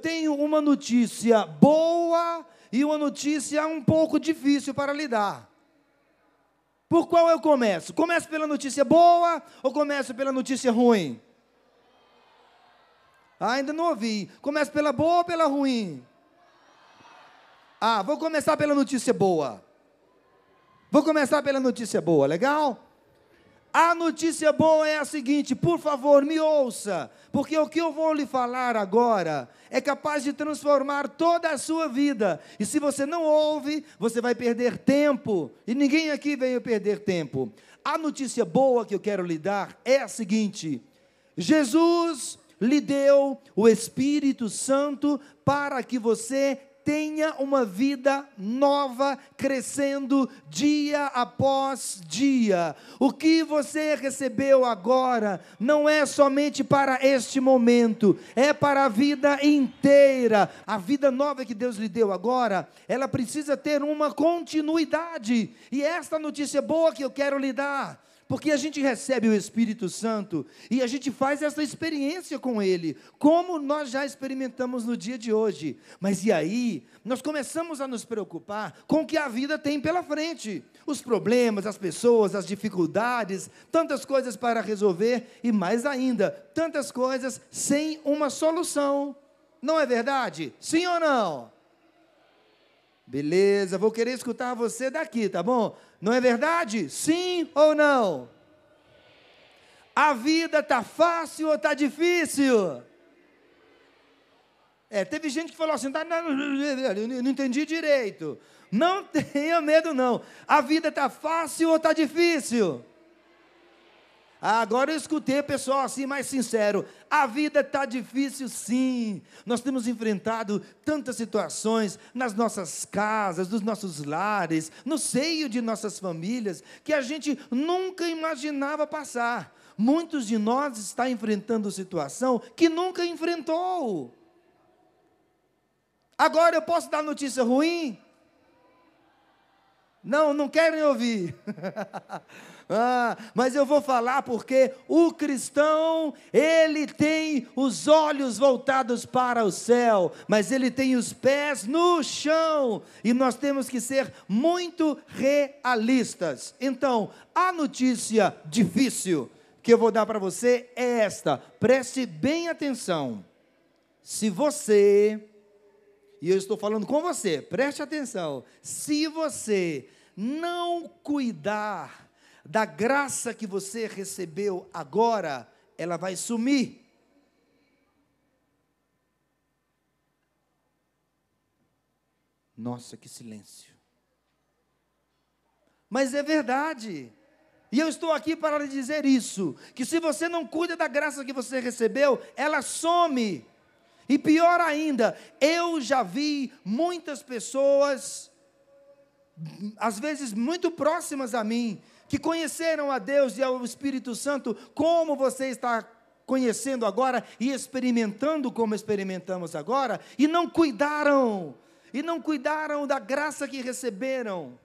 [0.00, 5.48] tenho uma notícia boa e uma notícia um pouco difícil para lidar.
[6.88, 7.94] Por qual eu começo?
[7.94, 11.20] Começo pela notícia boa ou começo pela notícia ruim?
[13.38, 14.30] Ah, ainda não ouvi.
[14.42, 16.04] Começo pela boa ou pela ruim?
[17.80, 19.64] Ah, vou começar pela notícia boa.
[20.90, 22.89] Vou começar pela notícia boa, legal?
[23.72, 28.12] A notícia boa é a seguinte, por favor, me ouça, porque o que eu vou
[28.12, 32.40] lhe falar agora é capaz de transformar toda a sua vida.
[32.58, 35.52] E se você não ouve, você vai perder tempo.
[35.68, 37.52] E ninguém aqui veio perder tempo.
[37.84, 40.82] A notícia boa que eu quero lhe dar é a seguinte:
[41.36, 51.06] Jesus lhe deu o Espírito Santo para que você tenha uma vida nova, crescendo dia
[51.06, 52.74] após dia.
[52.98, 59.38] O que você recebeu agora não é somente para este momento, é para a vida
[59.44, 60.50] inteira.
[60.66, 65.54] A vida nova que Deus lhe deu agora, ela precisa ter uma continuidade.
[65.70, 69.88] E esta notícia boa que eu quero lhe dar porque a gente recebe o Espírito
[69.88, 75.18] Santo e a gente faz essa experiência com Ele, como nós já experimentamos no dia
[75.18, 75.76] de hoje.
[75.98, 80.04] Mas e aí, nós começamos a nos preocupar com o que a vida tem pela
[80.04, 86.92] frente: os problemas, as pessoas, as dificuldades, tantas coisas para resolver e mais ainda, tantas
[86.92, 89.16] coisas sem uma solução.
[89.60, 90.54] Não é verdade?
[90.60, 91.59] Sim ou não?
[93.10, 95.76] Beleza, vou querer escutar você daqui, tá bom?
[96.00, 96.88] Não é verdade?
[96.88, 98.30] Sim ou não?
[99.96, 102.80] A vida tá fácil ou tá difícil?
[104.88, 108.38] É, teve gente que falou assim, tá, não, não, entendi direito.
[108.70, 109.02] Não
[109.32, 110.22] tenha medo não.
[110.46, 112.84] A vida tá fácil ou tá difícil?
[114.40, 116.86] Agora eu escutei pessoal assim mais sincero.
[117.10, 119.20] A vida está difícil, sim.
[119.44, 125.98] Nós temos enfrentado tantas situações nas nossas casas, nos nossos lares, no seio de nossas
[125.98, 129.54] famílias, que a gente nunca imaginava passar.
[129.76, 134.14] Muitos de nós estão enfrentando situação que nunca enfrentou.
[136.16, 137.98] Agora eu posso dar notícia ruim?
[140.02, 141.34] Não, não querem ouvir.
[142.72, 149.50] Ah, mas eu vou falar porque o cristão, ele tem os olhos voltados para o
[149.50, 156.54] céu, mas ele tem os pés no chão, e nós temos que ser muito realistas.
[156.60, 159.28] Então, a notícia difícil
[159.60, 163.24] que eu vou dar para você é esta, preste bem atenção.
[164.00, 165.28] Se você,
[166.22, 172.09] e eu estou falando com você, preste atenção, se você não cuidar
[172.50, 176.84] da graça que você recebeu agora, ela vai sumir.
[182.56, 183.72] Nossa, que silêncio.
[185.88, 187.12] Mas é verdade.
[187.70, 191.24] E eu estou aqui para lhe dizer isso: que se você não cuida da graça
[191.24, 193.46] que você recebeu, ela some.
[194.08, 198.28] E pior ainda, eu já vi muitas pessoas,
[199.76, 201.80] às vezes muito próximas a mim,
[202.10, 205.88] que conheceram a Deus e ao Espírito Santo, como você está
[206.26, 211.54] conhecendo agora e experimentando como experimentamos agora, e não cuidaram,
[211.94, 214.58] e não cuidaram da graça que receberam,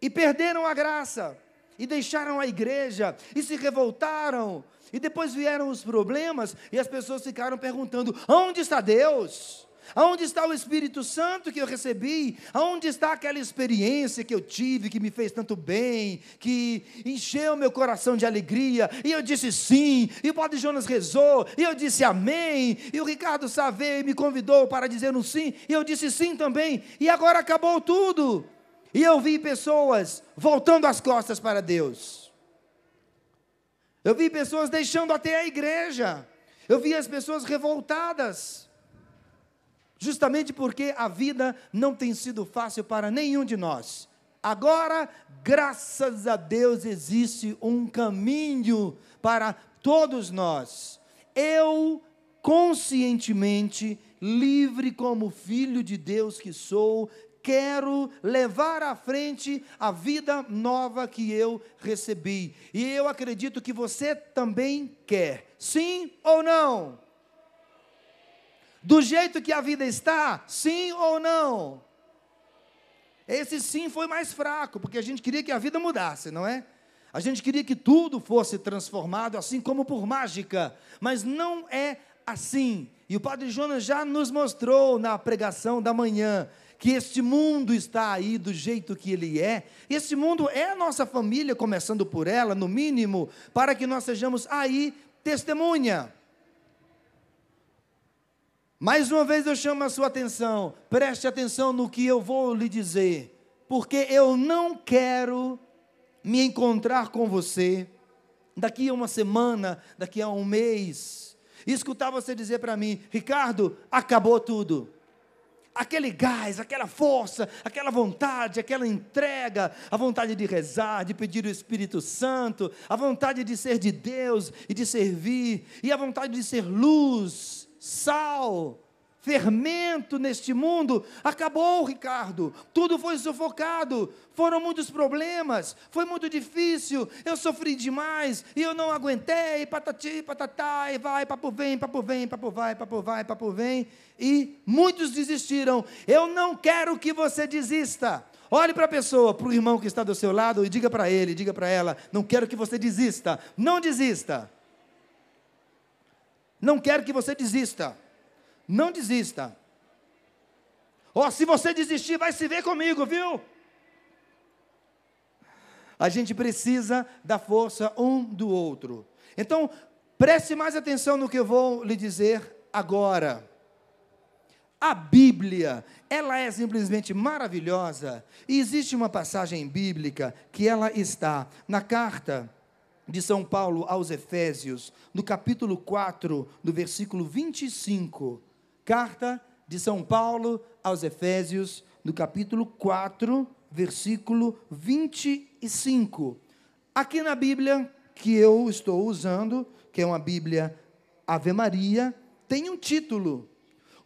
[0.00, 1.36] e perderam a graça,
[1.78, 7.22] e deixaram a igreja, e se revoltaram, e depois vieram os problemas, e as pessoas
[7.22, 9.68] ficaram perguntando: onde está Deus?
[9.94, 12.38] Aonde está o Espírito Santo que eu recebi?
[12.52, 17.72] Aonde está aquela experiência que eu tive, que me fez tanto bem, que encheu meu
[17.72, 18.88] coração de alegria?
[19.04, 23.04] E eu disse sim, e o Padre Jonas rezou, e eu disse amém, e o
[23.04, 27.40] Ricardo Save me convidou para dizer um sim, e eu disse sim também, e agora
[27.40, 28.46] acabou tudo.
[28.94, 32.32] E eu vi pessoas voltando as costas para Deus.
[34.02, 36.26] Eu vi pessoas deixando até a igreja.
[36.68, 38.69] Eu vi as pessoas revoltadas
[40.00, 44.08] justamente porque a vida não tem sido fácil para nenhum de nós.
[44.42, 45.08] Agora,
[45.44, 50.98] graças a Deus, existe um caminho para todos nós.
[51.34, 52.02] Eu,
[52.40, 57.10] conscientemente, livre como filho de Deus que sou,
[57.42, 62.54] quero levar à frente a vida nova que eu recebi.
[62.72, 65.54] E eu acredito que você também quer.
[65.58, 67.09] Sim ou não?
[68.82, 71.82] Do jeito que a vida está, sim ou não?
[73.28, 76.64] Esse sim foi mais fraco, porque a gente queria que a vida mudasse, não é?
[77.12, 82.88] A gente queria que tudo fosse transformado assim como por mágica, mas não é assim.
[83.08, 86.48] E o Padre Jonas já nos mostrou na pregação da manhã
[86.78, 89.66] que este mundo está aí do jeito que ele é.
[89.88, 94.46] Este mundo é a nossa família, começando por ela, no mínimo, para que nós sejamos
[94.48, 96.12] aí testemunha.
[98.82, 102.66] Mais uma vez eu chamo a sua atenção, preste atenção no que eu vou lhe
[102.66, 103.38] dizer,
[103.68, 105.60] porque eu não quero
[106.24, 107.86] me encontrar com você
[108.56, 111.36] daqui a uma semana, daqui a um mês,
[111.66, 114.90] e escutar você dizer para mim: Ricardo, acabou tudo.
[115.74, 121.50] Aquele gás, aquela força, aquela vontade, aquela entrega, a vontade de rezar, de pedir o
[121.50, 126.42] Espírito Santo, a vontade de ser de Deus e de servir, e a vontade de
[126.42, 128.78] ser luz, sal,
[129.22, 132.54] fermento neste mundo, acabou, Ricardo.
[132.74, 138.90] Tudo foi sufocado, foram muitos problemas, foi muito difícil, eu sofri demais e eu não
[138.90, 143.86] aguentei, patati, patatá, e vai, papo vem, papo vem, papo vai, papo vai, papo vem,
[144.18, 145.84] e muitos desistiram.
[146.06, 148.24] Eu não quero que você desista.
[148.50, 151.08] Olhe para a pessoa, para o irmão que está do seu lado e diga para
[151.08, 154.50] ele, diga para ela: não quero que você desista, não desista.
[156.60, 157.96] Não quero que você desista.
[158.68, 159.56] Não desista.
[161.14, 163.40] Ó, oh, se você desistir, vai se ver comigo, viu?
[165.98, 169.06] A gente precisa da força um do outro.
[169.36, 169.68] Então,
[170.16, 173.48] preste mais atenção no que eu vou lhe dizer agora.
[174.80, 178.24] A Bíblia, ela é simplesmente maravilhosa.
[178.48, 182.48] E existe uma passagem bíblica que ela está na carta
[183.10, 188.40] de São Paulo aos Efésios, no capítulo 4, no versículo 25.
[188.84, 196.38] Carta de São Paulo aos Efésios, no capítulo 4, versículo 25.
[196.94, 200.78] Aqui na Bíblia que eu estou usando, que é uma Bíblia
[201.26, 202.14] Ave Maria,
[202.46, 203.48] tem um título.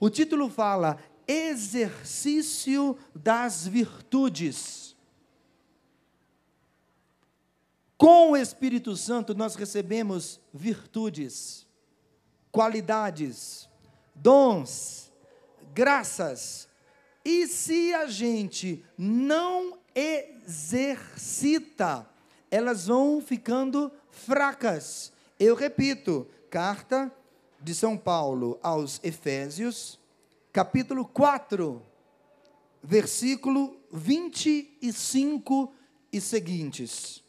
[0.00, 4.83] O título fala Exercício das Virtudes.
[7.96, 11.64] Com o Espírito Santo nós recebemos virtudes,
[12.50, 13.68] qualidades,
[14.14, 15.12] dons,
[15.72, 16.68] graças.
[17.24, 20.84] E se a gente não exercita,
[22.50, 25.12] elas vão ficando fracas.
[25.38, 27.12] Eu repito, carta
[27.60, 29.98] de São Paulo aos Efésios,
[30.52, 31.80] capítulo 4,
[32.82, 35.72] versículo 25
[36.12, 37.23] e seguintes.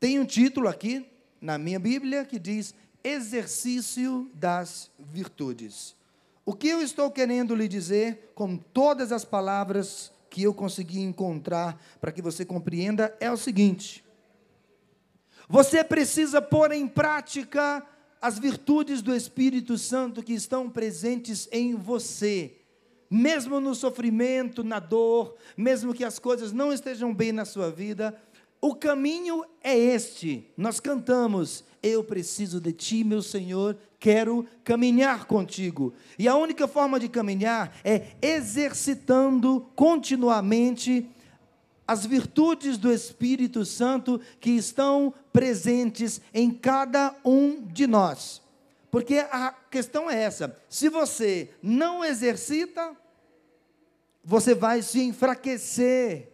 [0.00, 1.06] Tem um título aqui
[1.38, 2.74] na minha Bíblia que diz
[3.04, 5.94] exercício das virtudes.
[6.42, 11.78] O que eu estou querendo lhe dizer, com todas as palavras que eu consegui encontrar
[12.00, 14.02] para que você compreenda, é o seguinte:
[15.46, 17.86] você precisa pôr em prática
[18.22, 22.56] as virtudes do Espírito Santo que estão presentes em você.
[23.10, 28.16] Mesmo no sofrimento, na dor, mesmo que as coisas não estejam bem na sua vida,
[28.60, 30.52] o caminho é este.
[30.56, 35.94] Nós cantamos: Eu preciso de ti, meu Senhor, quero caminhar contigo.
[36.18, 41.08] E a única forma de caminhar é exercitando continuamente
[41.86, 48.42] as virtudes do Espírito Santo que estão presentes em cada um de nós.
[48.90, 52.94] Porque a questão é essa: se você não exercita,
[54.22, 56.30] você vai se enfraquecer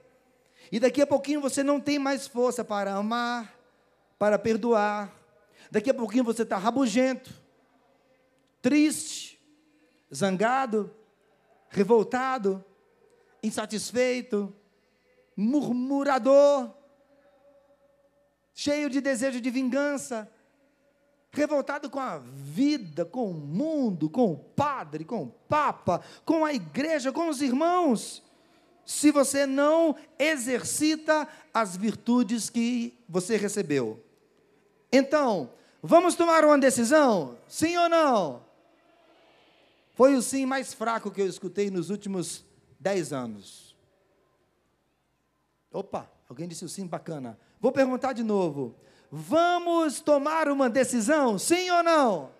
[0.71, 3.55] e daqui a pouquinho você não tem mais força para amar,
[4.19, 5.13] para perdoar.
[5.71, 7.33] Daqui a pouquinho você está rabugento,
[8.63, 9.41] triste,
[10.15, 10.95] zangado,
[11.69, 12.65] revoltado,
[13.43, 14.55] insatisfeito,
[15.37, 16.73] murmurador,
[18.55, 20.31] cheio de desejo de vingança,
[21.31, 26.53] revoltado com a vida, com o mundo, com o padre, com o papa, com a
[26.55, 28.26] igreja, com os irmãos
[28.87, 34.03] se você não exercita as virtudes que você recebeu.
[34.93, 35.51] Então,
[35.83, 37.37] vamos tomar uma decisão?
[37.49, 38.47] Sim ou não?
[39.95, 42.45] Foi o sim mais fraco que eu escutei nos últimos
[42.79, 43.75] dez anos.
[45.73, 47.37] Opa, alguém disse o sim bacana.
[47.61, 48.77] Vou perguntar de novo.
[49.11, 51.39] Vamos tomar uma decisão?
[51.39, 52.36] Sim ou não?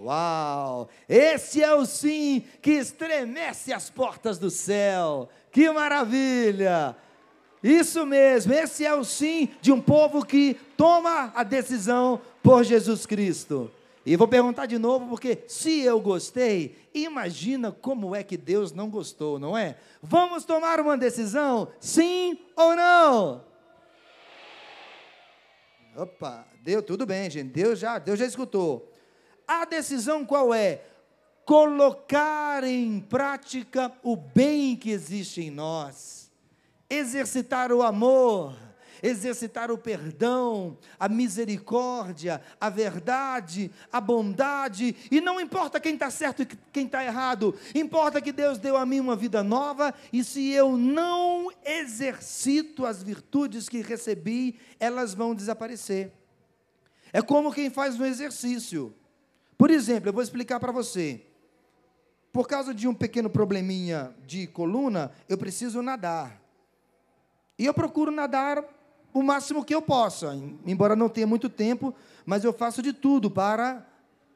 [0.00, 0.88] Uau!
[1.06, 5.28] Esse é o sim que estremece as portas do céu.
[5.52, 6.96] Que maravilha!
[7.62, 13.04] Isso mesmo, esse é o sim de um povo que toma a decisão por Jesus
[13.04, 13.70] Cristo.
[14.06, 18.88] E vou perguntar de novo, porque se eu gostei, imagina como é que Deus não
[18.88, 19.76] gostou, não é?
[20.02, 23.44] Vamos tomar uma decisão, sim ou não?
[25.94, 27.50] Opa, deu tudo bem, gente.
[27.50, 28.89] Deus já, Deus já escutou.
[29.50, 30.80] A decisão qual é?
[31.44, 36.30] Colocar em prática o bem que existe em nós,
[36.88, 38.56] exercitar o amor,
[39.02, 46.42] exercitar o perdão, a misericórdia, a verdade, a bondade, e não importa quem está certo
[46.42, 50.48] e quem está errado, importa que Deus deu a mim uma vida nova, e se
[50.52, 56.12] eu não exercito as virtudes que recebi, elas vão desaparecer.
[57.12, 58.94] É como quem faz um exercício.
[59.60, 61.20] Por exemplo, eu vou explicar para você.
[62.32, 66.40] Por causa de um pequeno probleminha de coluna, eu preciso nadar.
[67.58, 68.64] E eu procuro nadar
[69.12, 73.30] o máximo que eu possa, embora não tenha muito tempo, mas eu faço de tudo
[73.30, 73.86] para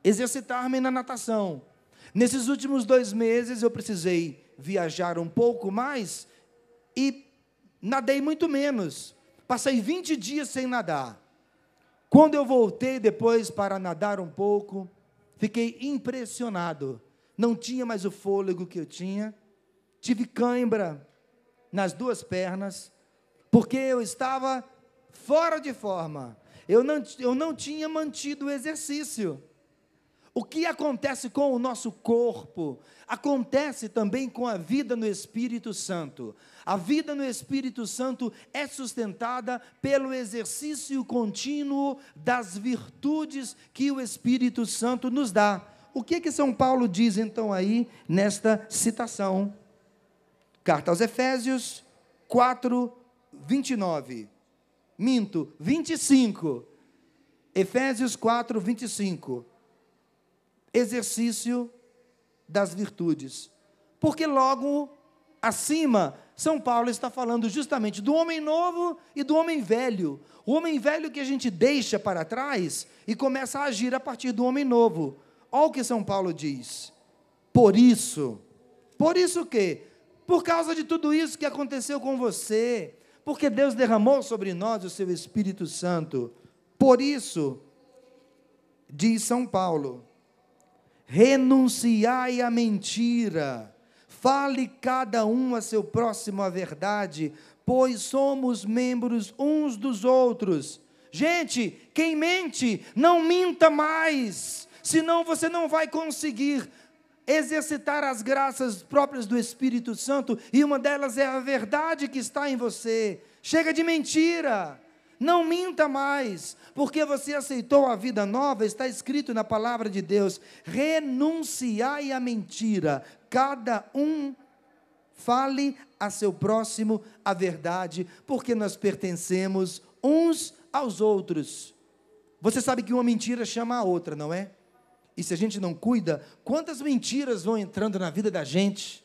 [0.04, 1.62] exercitar-me na natação.
[2.12, 6.28] Nesses últimos dois meses eu precisei viajar um pouco mais
[6.94, 7.24] e
[7.80, 9.16] nadei muito menos.
[9.48, 11.18] Passei 20 dias sem nadar.
[12.10, 14.86] Quando eu voltei depois para nadar um pouco,
[15.36, 17.00] fiquei impressionado.
[17.36, 19.34] Não tinha mais o fôlego que eu tinha.
[20.00, 21.08] Tive cãibra
[21.72, 22.92] nas duas pernas
[23.50, 24.64] porque eu estava
[25.12, 26.36] fora de forma.
[26.68, 29.42] Eu não, eu não tinha mantido o exercício.
[30.34, 36.34] O que acontece com o nosso corpo, acontece também com a vida no Espírito Santo.
[36.64, 44.64] A vida no Espírito Santo é sustentada pelo exercício contínuo das virtudes que o Espírito
[44.64, 45.62] Santo nos dá.
[45.92, 49.54] O que que São Paulo diz então aí nesta citação?
[50.64, 51.84] Carta aos Efésios
[52.26, 52.92] 4,
[53.32, 54.28] 29.
[54.96, 56.64] Minto, 25.
[57.54, 59.44] Efésios 4, 25.
[60.72, 61.70] Exercício
[62.48, 63.50] das virtudes.
[64.00, 64.90] Porque logo
[65.40, 70.20] acima, São Paulo está falando justamente do homem novo e do homem velho.
[70.44, 74.32] O homem velho que a gente deixa para trás e começa a agir a partir
[74.32, 75.18] do homem novo.
[75.50, 76.92] Olha o que São Paulo diz.
[77.52, 78.40] Por isso,
[78.98, 79.82] por isso o quê?
[80.26, 84.90] Por causa de tudo isso que aconteceu com você, porque Deus derramou sobre nós o
[84.90, 86.32] seu Espírito Santo.
[86.78, 87.60] Por isso,
[88.90, 90.04] diz São Paulo,
[91.06, 93.73] renunciai à mentira,
[94.24, 97.30] fale cada um a seu próximo a verdade,
[97.66, 100.80] pois somos membros uns dos outros.
[101.12, 106.66] Gente, quem mente, não minta mais, senão você não vai conseguir
[107.26, 112.48] exercitar as graças próprias do Espírito Santo, e uma delas é a verdade que está
[112.48, 113.20] em você.
[113.42, 114.80] Chega de mentira.
[115.20, 120.40] Não minta mais, porque você aceitou a vida nova, está escrito na palavra de Deus:
[120.64, 123.04] renunciai à mentira,
[123.34, 124.32] cada um
[125.12, 131.74] fale a seu próximo a verdade, porque nós pertencemos uns aos outros.
[132.40, 134.52] Você sabe que uma mentira chama a outra, não é?
[135.16, 139.04] E se a gente não cuida, quantas mentiras vão entrando na vida da gente?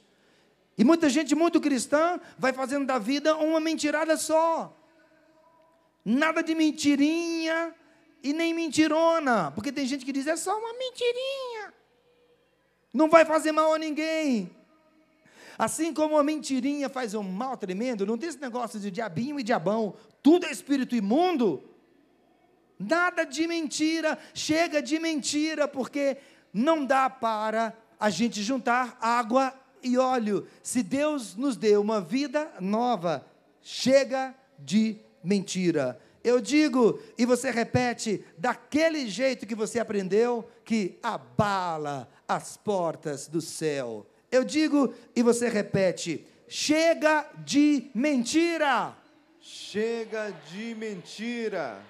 [0.77, 4.77] E muita gente muito cristã vai fazendo da vida uma mentirada só.
[6.05, 7.73] Nada de mentirinha
[8.21, 11.48] e nem mentirona, porque tem gente que diz é só uma mentirinha.
[12.93, 14.49] Não vai fazer mal a ninguém.
[15.57, 19.43] Assim como a mentirinha faz um mal tremendo, não tem esse negócio de diabinho e
[19.43, 19.93] diabão,
[20.23, 21.61] tudo é espírito imundo.
[22.79, 26.17] Nada de mentira, chega de mentira, porque
[26.53, 29.53] não dá para a gente juntar água
[29.83, 30.47] e óleo.
[30.63, 33.25] Se Deus nos deu uma vida nova,
[33.61, 35.99] chega de mentira.
[36.23, 43.41] Eu digo, e você repete, daquele jeito que você aprendeu, que abala as portas do
[43.41, 44.05] céu.
[44.31, 48.95] Eu digo, e você repete, chega de mentira.
[49.39, 51.81] Chega de mentira.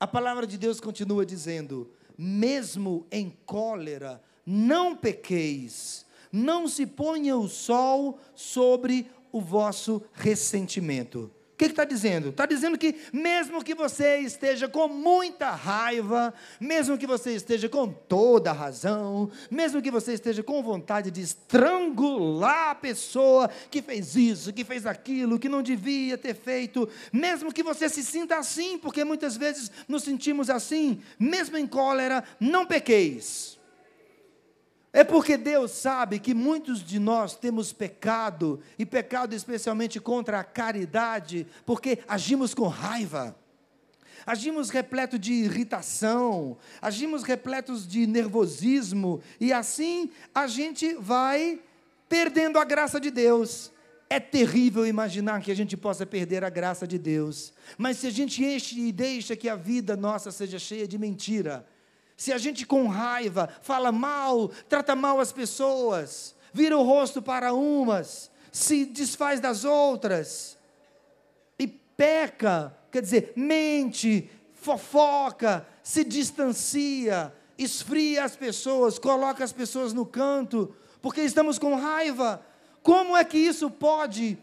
[0.00, 7.48] A palavra de Deus continua dizendo: mesmo em cólera, não pequeis, não se ponha o
[7.48, 11.30] sol sobre o vosso ressentimento.
[11.54, 12.28] O que está dizendo?
[12.28, 17.88] Está dizendo que, mesmo que você esteja com muita raiva, mesmo que você esteja com
[17.88, 24.14] toda a razão, mesmo que você esteja com vontade de estrangular a pessoa que fez
[24.14, 28.78] isso, que fez aquilo, que não devia ter feito, mesmo que você se sinta assim,
[28.78, 33.57] porque muitas vezes nos sentimos assim, mesmo em cólera, não pequeis.
[34.92, 40.44] É porque Deus sabe que muitos de nós temos pecado, e pecado especialmente contra a
[40.44, 43.36] caridade, porque agimos com raiva,
[44.24, 51.60] agimos repleto de irritação, agimos repletos de nervosismo, e assim a gente vai
[52.08, 53.70] perdendo a graça de Deus.
[54.10, 58.10] É terrível imaginar que a gente possa perder a graça de Deus, mas se a
[58.10, 61.66] gente enche e deixa que a vida nossa seja cheia de mentira,
[62.18, 67.54] se a gente com raiva fala mal, trata mal as pessoas, vira o rosto para
[67.54, 70.58] umas, se desfaz das outras
[71.56, 80.04] e peca, quer dizer, mente, fofoca, se distancia, esfria as pessoas, coloca as pessoas no
[80.04, 82.44] canto, porque estamos com raiva.
[82.82, 84.36] Como é que isso pode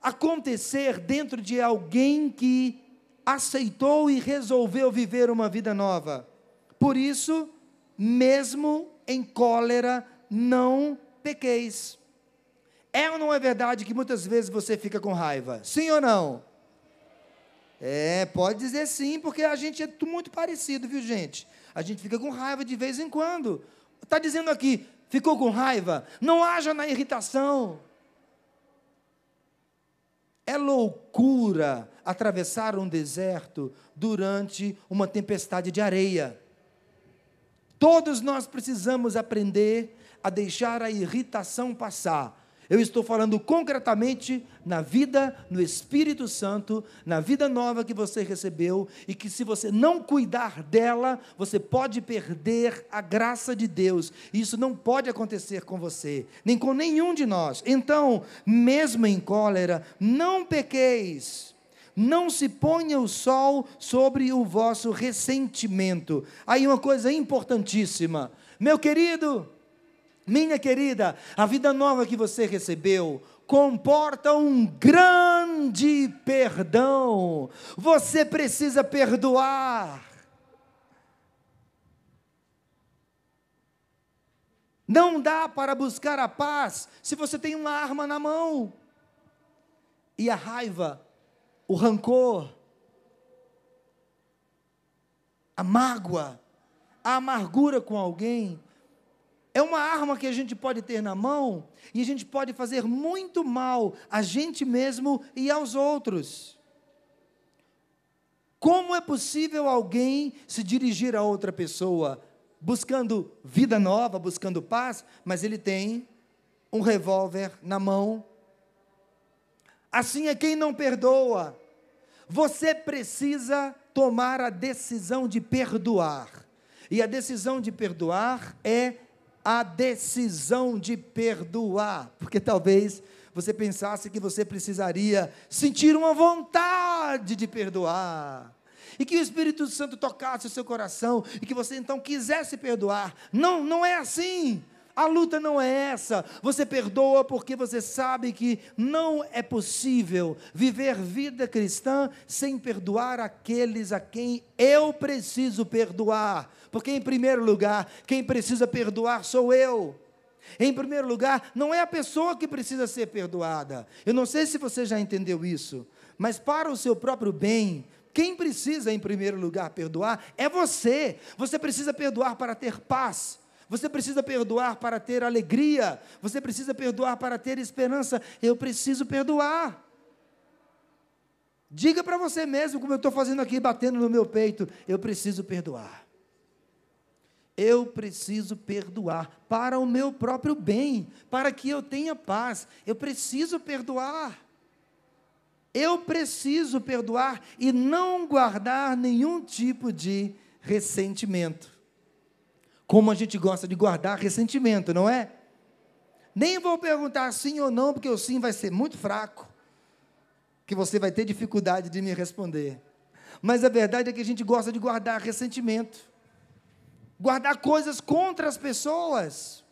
[0.00, 2.80] acontecer dentro de alguém que
[3.26, 6.37] aceitou e resolveu viver uma vida nova?
[6.78, 7.48] Por isso,
[7.96, 11.98] mesmo em cólera, não pequeis.
[12.92, 15.60] É ou não é verdade que muitas vezes você fica com raiva?
[15.62, 16.42] Sim ou não?
[17.80, 21.46] É, pode dizer sim, porque a gente é muito parecido, viu, gente?
[21.74, 23.64] A gente fica com raiva de vez em quando.
[24.02, 26.04] Está dizendo aqui, ficou com raiva?
[26.20, 27.80] Não haja na irritação.
[30.44, 36.40] É loucura atravessar um deserto durante uma tempestade de areia.
[37.78, 42.38] Todos nós precisamos aprender a deixar a irritação passar
[42.70, 48.86] eu estou falando concretamente na vida no Espírito Santo, na vida nova que você recebeu,
[49.06, 54.12] e que se você não cuidar dela, você pode perder a graça de Deus.
[54.34, 57.62] Isso não pode acontecer com você, nem com nenhum de nós.
[57.64, 61.56] Então, mesmo em cólera, não pequeis.
[62.00, 66.24] Não se ponha o sol sobre o vosso ressentimento.
[66.46, 68.30] Aí uma coisa importantíssima.
[68.60, 69.50] Meu querido,
[70.24, 77.50] minha querida, a vida nova que você recebeu comporta um grande perdão.
[77.76, 80.00] Você precisa perdoar.
[84.86, 88.72] Não dá para buscar a paz se você tem uma arma na mão.
[90.16, 91.07] E a raiva,
[91.68, 92.48] o rancor,
[95.54, 96.40] a mágoa,
[97.04, 98.58] a amargura com alguém
[99.52, 102.84] é uma arma que a gente pode ter na mão e a gente pode fazer
[102.84, 106.58] muito mal a gente mesmo e aos outros.
[108.58, 112.22] Como é possível alguém se dirigir a outra pessoa
[112.60, 116.08] buscando vida nova, buscando paz, mas ele tem
[116.72, 118.24] um revólver na mão?
[119.90, 121.58] Assim é quem não perdoa.
[122.28, 126.46] Você precisa tomar a decisão de perdoar.
[126.90, 128.94] E a decisão de perdoar é
[129.44, 133.02] a decisão de perdoar, porque talvez
[133.34, 138.54] você pensasse que você precisaria sentir uma vontade de perdoar.
[138.98, 143.14] E que o Espírito Santo tocasse o seu coração e que você então quisesse perdoar.
[143.32, 144.62] Não, não é assim.
[144.98, 146.24] A luta não é essa.
[146.42, 153.92] Você perdoa porque você sabe que não é possível viver vida cristã sem perdoar aqueles
[153.92, 156.52] a quem eu preciso perdoar.
[156.72, 159.94] Porque, em primeiro lugar, quem precisa perdoar sou eu.
[160.58, 163.86] Em primeiro lugar, não é a pessoa que precisa ser perdoada.
[164.04, 165.86] Eu não sei se você já entendeu isso,
[166.18, 171.20] mas para o seu próprio bem, quem precisa, em primeiro lugar, perdoar é você.
[171.36, 173.38] Você precisa perdoar para ter paz.
[173.68, 176.00] Você precisa perdoar para ter alegria.
[176.22, 178.20] Você precisa perdoar para ter esperança.
[178.42, 179.84] Eu preciso perdoar.
[181.70, 185.44] Diga para você mesmo, como eu estou fazendo aqui, batendo no meu peito: eu preciso
[185.44, 186.08] perdoar
[187.58, 192.68] eu preciso perdoar para o meu próprio bem, para que eu tenha paz.
[192.86, 194.38] Eu preciso perdoar.
[195.74, 201.76] Eu preciso perdoar e não guardar nenhum tipo de ressentimento.
[202.88, 205.30] Como a gente gosta de guardar ressentimento, não é?
[206.34, 209.48] Nem vou perguntar sim ou não, porque o sim vai ser muito fraco,
[210.66, 212.80] que você vai ter dificuldade de me responder.
[213.40, 216.08] Mas a verdade é que a gente gosta de guardar ressentimento
[217.18, 219.64] guardar coisas contra as pessoas.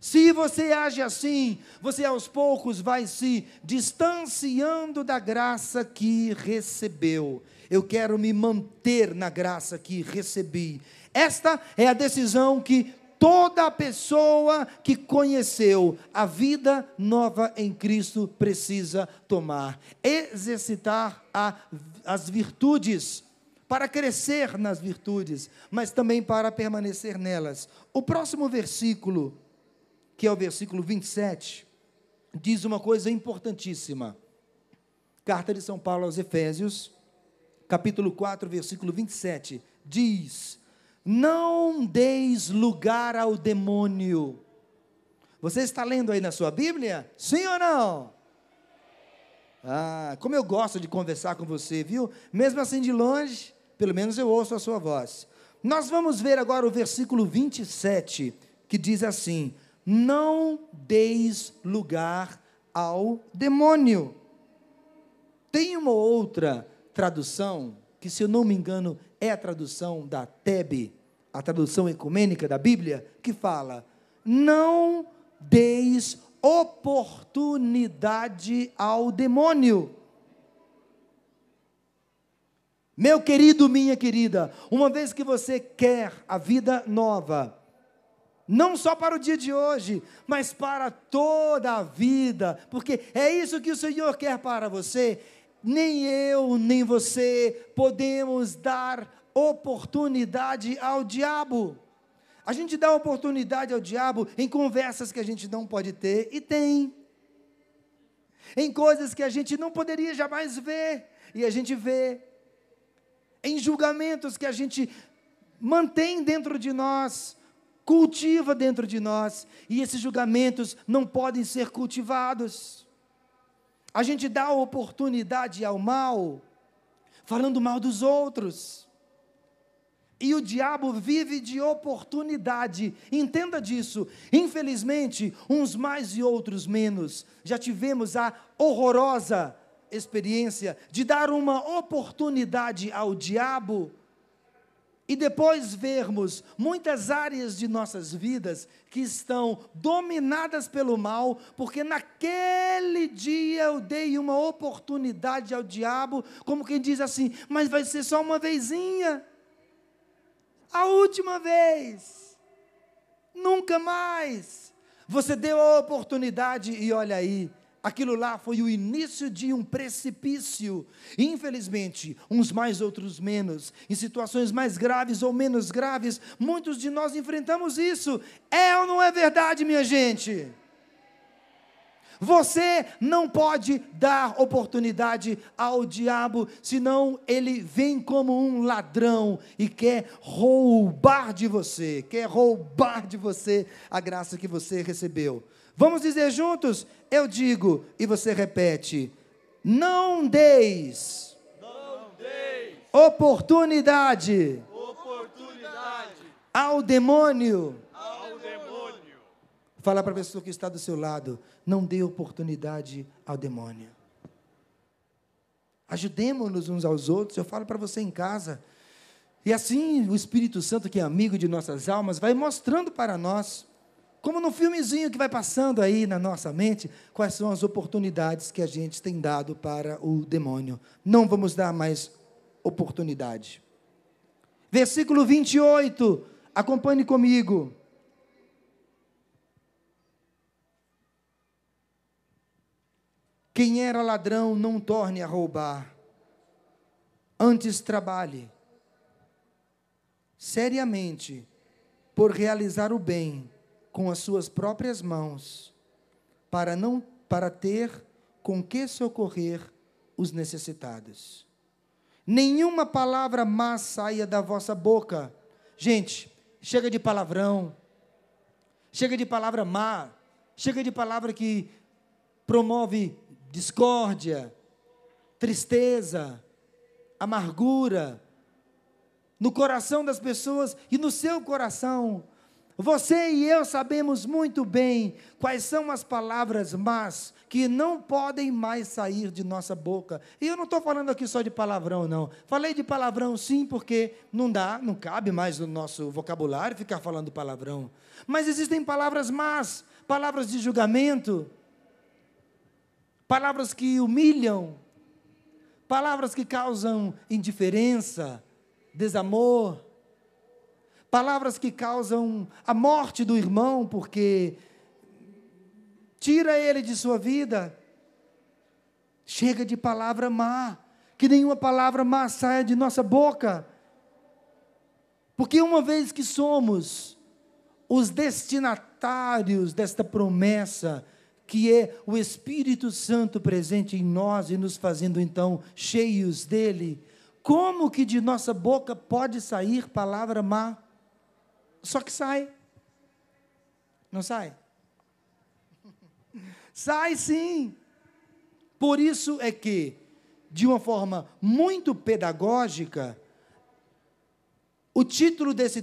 [0.00, 7.42] Se você age assim, você aos poucos vai se distanciando da graça que recebeu.
[7.70, 10.82] Eu quero me manter na graça que recebi.
[11.14, 19.08] Esta é a decisão que toda pessoa que conheceu a vida nova em Cristo precisa
[19.28, 19.78] tomar.
[20.02, 21.56] Exercitar a,
[22.04, 23.22] as virtudes
[23.68, 27.68] para crescer nas virtudes, mas também para permanecer nelas.
[27.92, 29.38] O próximo versículo,
[30.16, 31.66] que é o versículo 27,
[32.34, 34.16] diz uma coisa importantíssima.
[35.24, 36.90] Carta de São Paulo aos Efésios,
[37.68, 40.58] capítulo 4, versículo 27, diz:
[41.04, 44.38] Não deis lugar ao demônio,
[45.40, 47.10] Você está lendo aí na sua Bíblia?
[47.16, 48.12] Sim ou não?
[49.64, 52.10] Ah, como eu gosto de conversar com você, viu?
[52.32, 55.26] Mesmo assim de longe, pelo menos eu ouço a sua voz.
[55.62, 58.34] Nós vamos ver agora o versículo 27,
[58.68, 62.40] que diz assim: Não deis lugar
[62.72, 64.14] ao demônio.
[65.50, 70.92] Tem uma outra tradução, que se eu não me engano é a tradução da Tebe,
[71.32, 73.86] a tradução ecumênica da Bíblia, que fala:
[74.24, 75.06] Não
[75.38, 79.94] deis oportunidade ao demônio.
[82.96, 87.56] Meu querido, minha querida, uma vez que você quer a vida nova,
[88.48, 93.60] não só para o dia de hoje, mas para toda a vida, porque é isso
[93.60, 95.20] que o Senhor quer para você.
[95.62, 101.78] Nem eu, nem você podemos dar oportunidade ao diabo.
[102.44, 106.40] A gente dá oportunidade ao diabo em conversas que a gente não pode ter, e
[106.40, 106.92] tem.
[108.56, 112.20] Em coisas que a gente não poderia jamais ver, e a gente vê.
[113.44, 114.90] Em julgamentos que a gente
[115.60, 117.36] mantém dentro de nós,
[117.84, 122.86] cultiva dentro de nós, e esses julgamentos não podem ser cultivados.
[123.94, 126.40] A gente dá oportunidade ao mal,
[127.24, 128.88] falando mal dos outros.
[130.18, 132.94] E o diabo vive de oportunidade.
[133.10, 134.06] Entenda disso.
[134.32, 137.26] Infelizmente, uns mais e outros menos.
[137.42, 139.56] Já tivemos a horrorosa
[139.90, 143.90] experiência de dar uma oportunidade ao diabo
[145.12, 153.08] e depois vermos muitas áreas de nossas vidas que estão dominadas pelo mal, porque naquele
[153.08, 158.22] dia eu dei uma oportunidade ao diabo, como quem diz assim, mas vai ser só
[158.22, 159.22] uma vezinha
[160.72, 162.34] a última vez,
[163.34, 164.72] nunca mais.
[165.06, 167.50] Você deu a oportunidade e olha aí,
[167.82, 170.86] aquilo lá foi o início de um precipício.
[171.18, 177.16] Infelizmente, uns mais, outros menos, em situações mais graves ou menos graves, muitos de nós
[177.16, 178.20] enfrentamos isso.
[178.50, 180.48] É ou não é verdade, minha gente?
[182.24, 190.08] Você não pode dar oportunidade ao diabo, senão ele vem como um ladrão e quer
[190.20, 195.42] roubar de você, quer roubar de você a graça que você recebeu.
[195.82, 196.86] Vamos dizer juntos?
[197.10, 199.12] Eu digo e você repete:
[199.64, 201.36] não deis,
[202.92, 206.22] oportunidade, oportunidade
[206.54, 207.76] ao demônio
[209.80, 213.88] Fala para a pessoa que está do seu lado, não dê oportunidade ao demônio.
[215.88, 217.36] Ajudemos-nos uns aos outros.
[217.36, 218.62] Eu falo para você em casa.
[219.44, 223.66] E assim o Espírito Santo, que é amigo de nossas almas, vai mostrando para nós,
[224.22, 228.62] como no filmezinho que vai passando aí na nossa mente, quais são as oportunidades que
[228.62, 230.78] a gente tem dado para o demônio.
[231.04, 232.12] Não vamos dar mais
[232.62, 233.60] oportunidade.
[234.70, 237.74] Versículo 28, acompanhe comigo.
[243.52, 245.92] Quem era ladrão, não torne a roubar.
[247.38, 248.48] Antes trabalhe
[250.38, 251.44] seriamente
[252.14, 253.50] por realizar o bem
[253.92, 255.72] com as suas próprias mãos,
[256.50, 258.04] para não para ter
[258.42, 259.60] com que socorrer
[260.16, 261.46] os necessitados.
[262.26, 265.32] Nenhuma palavra má saia da vossa boca.
[265.76, 267.76] Gente, chega de palavrão.
[268.90, 270.10] Chega de palavra má.
[270.56, 271.70] Chega de palavra que
[272.46, 273.18] promove
[273.50, 274.54] discórdia,
[275.38, 276.42] tristeza,
[277.18, 278.22] amargura,
[279.38, 282.24] no coração das pessoas e no seu coração.
[282.82, 288.88] Você e eu sabemos muito bem quais são as palavras más que não podem mais
[288.88, 290.20] sair de nossa boca.
[290.40, 292.28] E eu não estou falando aqui só de palavrão, não.
[292.44, 297.30] Falei de palavrão sim, porque não dá, não cabe mais no nosso vocabulário ficar falando
[297.30, 297.88] palavrão.
[298.26, 301.48] Mas existem palavras más, palavras de julgamento,
[303.28, 304.74] palavras que humilham,
[305.86, 308.42] palavras que causam indiferença,
[308.92, 309.91] desamor,
[311.12, 314.56] palavras que causam a morte do irmão, porque
[316.18, 317.78] tira ele de sua vida.
[319.26, 320.78] Chega de palavra má,
[321.18, 323.68] que nenhuma palavra má saia de nossa boca.
[325.36, 327.18] Porque uma vez que somos
[327.90, 331.04] os destinatários desta promessa,
[331.46, 337.04] que é o Espírito Santo presente em nós e nos fazendo então cheios dele,
[337.42, 340.81] como que de nossa boca pode sair palavra má?
[341.82, 342.48] Só que sai.
[344.10, 344.54] Não sai?
[346.72, 347.76] Sai sim.
[348.78, 349.96] Por isso é que,
[350.50, 353.18] de uma forma muito pedagógica,
[354.94, 355.82] o título desse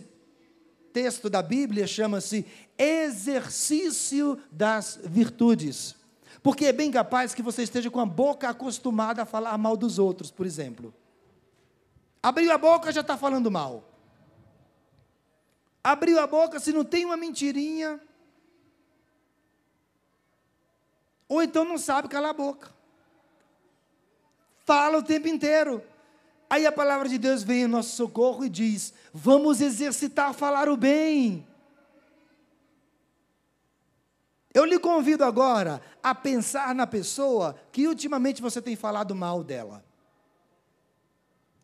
[0.93, 2.45] texto da Bíblia chama-se
[2.77, 5.95] Exercício das Virtudes.
[6.41, 9.99] Porque é bem capaz que você esteja com a boca acostumada a falar mal dos
[9.99, 10.93] outros, por exemplo.
[12.21, 13.88] Abriu a boca, já está falando mal.
[15.89, 17.99] Abriu a boca, se não tem uma mentirinha.
[21.27, 22.71] Ou então não sabe calar a boca.
[24.65, 25.83] Fala o tempo inteiro.
[26.47, 30.77] Aí a palavra de Deus vem em nosso socorro e diz: vamos exercitar falar o
[30.77, 31.47] bem.
[34.53, 39.83] Eu lhe convido agora a pensar na pessoa que ultimamente você tem falado mal dela.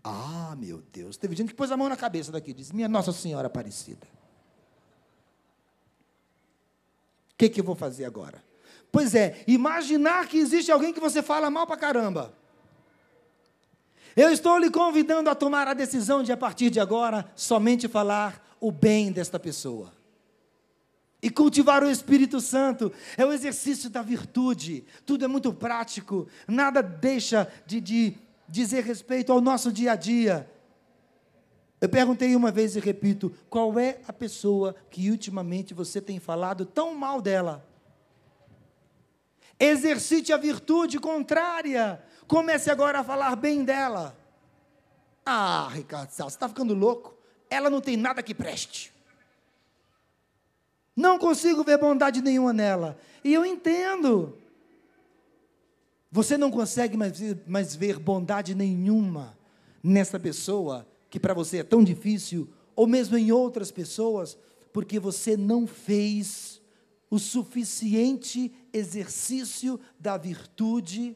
[0.04, 3.12] Ah, meu Deus, teve gente que pôs a mão na cabeça daqui, diz: Minha Nossa
[3.12, 4.15] Senhora Aparecida.
[7.36, 8.42] O que, que eu vou fazer agora?
[8.90, 12.34] Pois é, imaginar que existe alguém que você fala mal pra caramba.
[14.16, 18.56] Eu estou lhe convidando a tomar a decisão de, a partir de agora, somente falar
[18.62, 19.92] o bem desta pessoa.
[21.22, 24.86] E cultivar o Espírito Santo é o exercício da virtude.
[25.06, 28.18] Tudo é muito prático, nada deixa de, de
[28.48, 30.50] dizer respeito ao nosso dia a dia.
[31.86, 36.66] Eu perguntei uma vez e repito: qual é a pessoa que ultimamente você tem falado
[36.66, 37.64] tão mal dela?
[39.60, 42.04] Exercite a virtude contrária.
[42.28, 44.18] Comece agora a falar bem dela.
[45.24, 47.16] Ah, Ricardo Sal, você está ficando louco?
[47.52, 48.92] Ela não tem nada que preste.
[50.96, 52.98] Não consigo ver bondade nenhuma nela.
[53.24, 54.36] E eu entendo.
[56.12, 57.14] Você não consegue mais,
[57.46, 59.38] mais ver bondade nenhuma
[59.84, 64.38] nessa pessoa que para você é tão difícil, ou mesmo em outras pessoas,
[64.74, 66.62] porque você não fez
[67.10, 71.16] o suficiente exercício da virtude,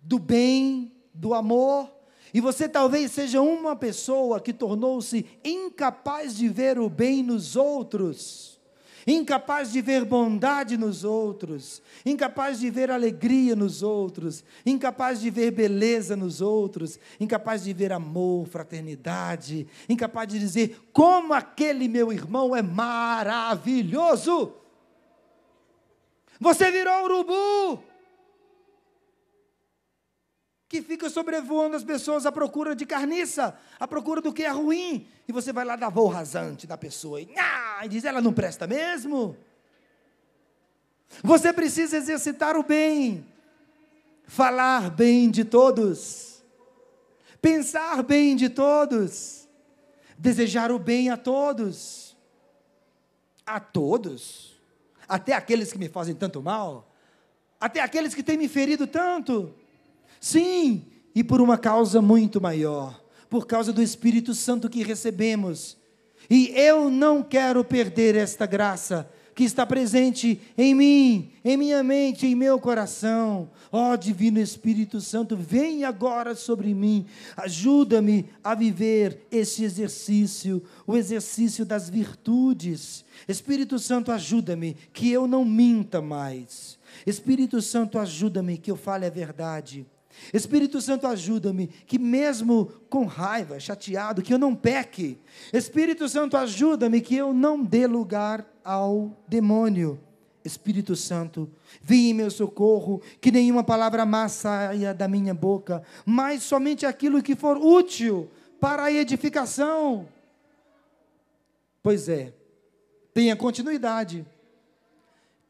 [0.00, 1.92] do bem, do amor.
[2.32, 8.59] E você talvez seja uma pessoa que tornou-se incapaz de ver o bem nos outros
[9.06, 15.50] incapaz de ver bondade nos outros, incapaz de ver alegria nos outros, incapaz de ver
[15.50, 22.54] beleza nos outros, incapaz de ver amor, fraternidade, incapaz de dizer como aquele meu irmão
[22.54, 24.54] é maravilhoso.
[26.40, 27.82] Você virou urubu
[30.70, 35.04] que fica sobrevoando as pessoas à procura de carniça, à procura do que é ruim,
[35.26, 38.32] e você vai lá dar voo rasante da pessoa e, ah, e diz: ela não
[38.32, 39.36] presta mesmo.
[41.22, 43.26] Você precisa exercitar o bem,
[44.24, 46.42] falar bem de todos,
[47.42, 49.48] pensar bem de todos,
[50.16, 52.16] desejar o bem a todos,
[53.44, 54.56] a todos,
[55.08, 56.88] até aqueles que me fazem tanto mal,
[57.60, 59.52] até aqueles que têm me ferido tanto.
[60.20, 65.79] Sim, e por uma causa muito maior, por causa do Espírito Santo que recebemos.
[66.30, 72.26] E eu não quero perder esta graça que está presente em mim, em minha mente,
[72.26, 73.50] em meu coração.
[73.72, 80.96] Ó oh, Divino Espírito Santo, vem agora sobre mim, ajuda-me a viver esse exercício, o
[80.96, 83.04] exercício das virtudes.
[83.26, 86.78] Espírito Santo, ajuda-me que eu não minta mais.
[87.06, 89.86] Espírito Santo, ajuda-me que eu fale a verdade.
[90.32, 95.18] Espírito Santo, ajuda-me, que mesmo com raiva, chateado, que eu não peque.
[95.52, 99.98] Espírito Santo, ajuda-me, que eu não dê lugar ao demônio.
[100.44, 101.50] Espírito Santo,
[101.82, 107.22] vem em meu socorro, que nenhuma palavra má saia da minha boca, mas somente aquilo
[107.22, 110.08] que for útil para a edificação.
[111.82, 112.32] Pois é,
[113.12, 114.24] tenha continuidade.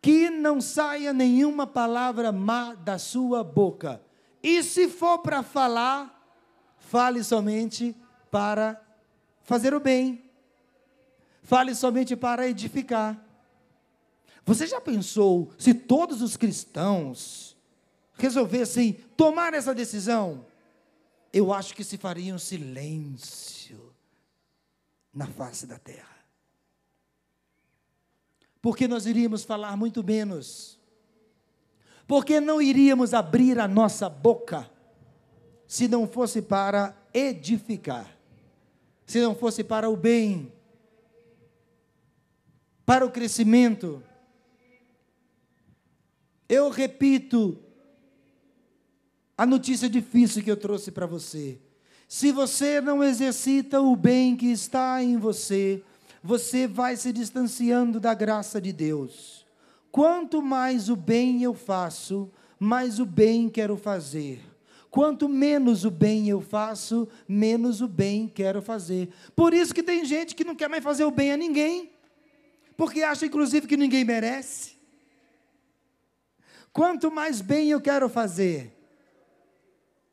[0.03, 4.01] Que não saia nenhuma palavra má da sua boca
[4.43, 6.17] e se for para falar,
[6.79, 7.95] fale somente
[8.31, 8.81] para
[9.43, 10.25] fazer o bem.
[11.43, 13.23] Fale somente para edificar.
[14.45, 17.57] Você já pensou se todos os cristãos
[18.15, 20.47] resolvessem tomar essa decisão?
[21.33, 23.95] Eu acho que se faria um silêncio
[25.13, 26.09] na face da terra.
[28.61, 30.80] Porque nós iríamos falar muito menos
[32.11, 34.69] porque não iríamos abrir a nossa boca
[35.65, 38.19] se não fosse para edificar,
[39.07, 40.53] se não fosse para o bem,
[42.85, 44.03] para o crescimento.
[46.49, 47.57] Eu repito
[49.39, 51.61] a notícia difícil que eu trouxe para você.
[52.09, 55.81] Se você não exercita o bem que está em você,
[56.21, 59.40] você vai se distanciando da graça de Deus.
[59.91, 64.41] Quanto mais o bem eu faço, mais o bem quero fazer.
[64.91, 69.09] Quanto menos o bem eu faço, menos o bem quero fazer.
[69.37, 71.91] Por isso que tem gente que não quer mais fazer o bem a ninguém,
[72.77, 74.79] porque acha inclusive que ninguém merece.
[76.73, 78.73] Quanto mais bem eu quero fazer,